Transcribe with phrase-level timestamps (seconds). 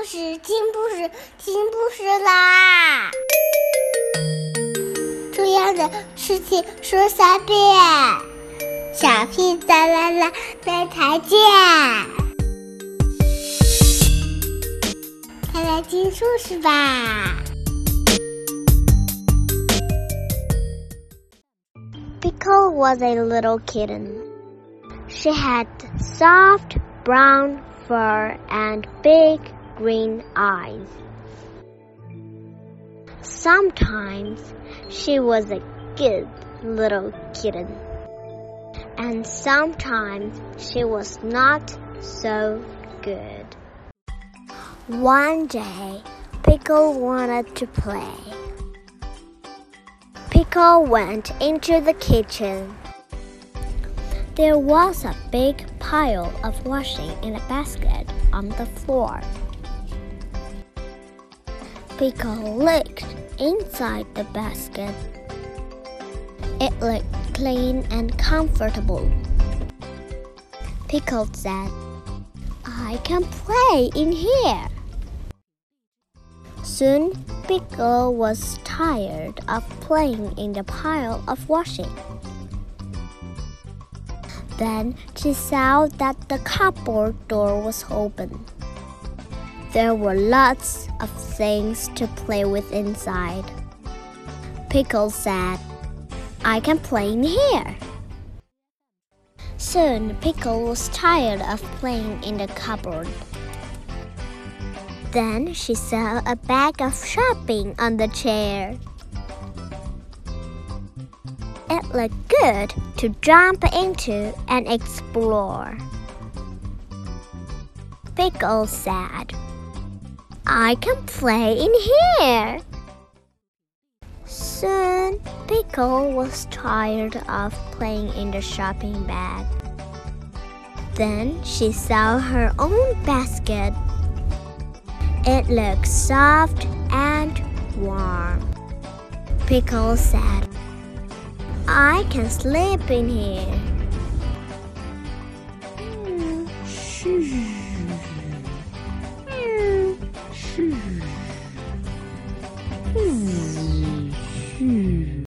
[0.00, 3.10] 故事，听故事，听故事啦！
[5.34, 7.54] 重要的事情说三遍，
[8.94, 10.32] 小屁哒啦啦，
[10.64, 11.38] 明天见！
[15.52, 17.36] 快来听故事吧
[22.22, 24.08] ！Pickle was a little kitten.
[25.08, 25.66] She had
[25.98, 29.40] soft brown fur and big
[29.80, 30.86] green eyes.
[33.22, 34.52] Sometimes
[34.90, 35.62] she was a
[35.96, 36.28] good
[36.62, 37.66] little kitten,
[38.98, 42.62] and sometimes she was not so
[43.00, 43.46] good.
[44.88, 46.02] One day,
[46.42, 48.18] Pickle wanted to play.
[50.28, 52.76] Pickle went into the kitchen.
[54.34, 59.22] There was a big pile of washing in a basket on the floor.
[62.00, 63.04] Pickle looked
[63.38, 64.94] inside the basket.
[66.58, 69.06] It looked clean and comfortable.
[70.88, 71.68] Pickle said,
[72.64, 74.68] I can play in here.
[76.62, 81.94] Soon, Pickle was tired of playing in the pile of washing.
[84.56, 88.46] Then she saw that the cupboard door was open.
[89.72, 93.44] There were lots of things to play with inside.
[94.68, 95.58] Pickle said,
[96.44, 97.76] I can play in here.
[99.58, 103.06] Soon Pickle was tired of playing in the cupboard.
[105.12, 108.76] Then she saw a bag of shopping on the chair.
[111.70, 115.78] It looked good to jump into and explore.
[118.16, 119.32] Pickle said,
[120.52, 121.72] I can play in
[122.18, 122.58] here.
[124.24, 129.46] Soon, Pickle was tired of playing in the shopping bag.
[130.96, 133.72] Then she saw her own basket.
[135.24, 137.40] It looked soft and
[137.76, 138.42] warm.
[139.46, 140.48] Pickle said,
[141.68, 143.54] I can sleep in here.
[147.04, 147.59] Hmm.
[153.00, 153.49] Hmm.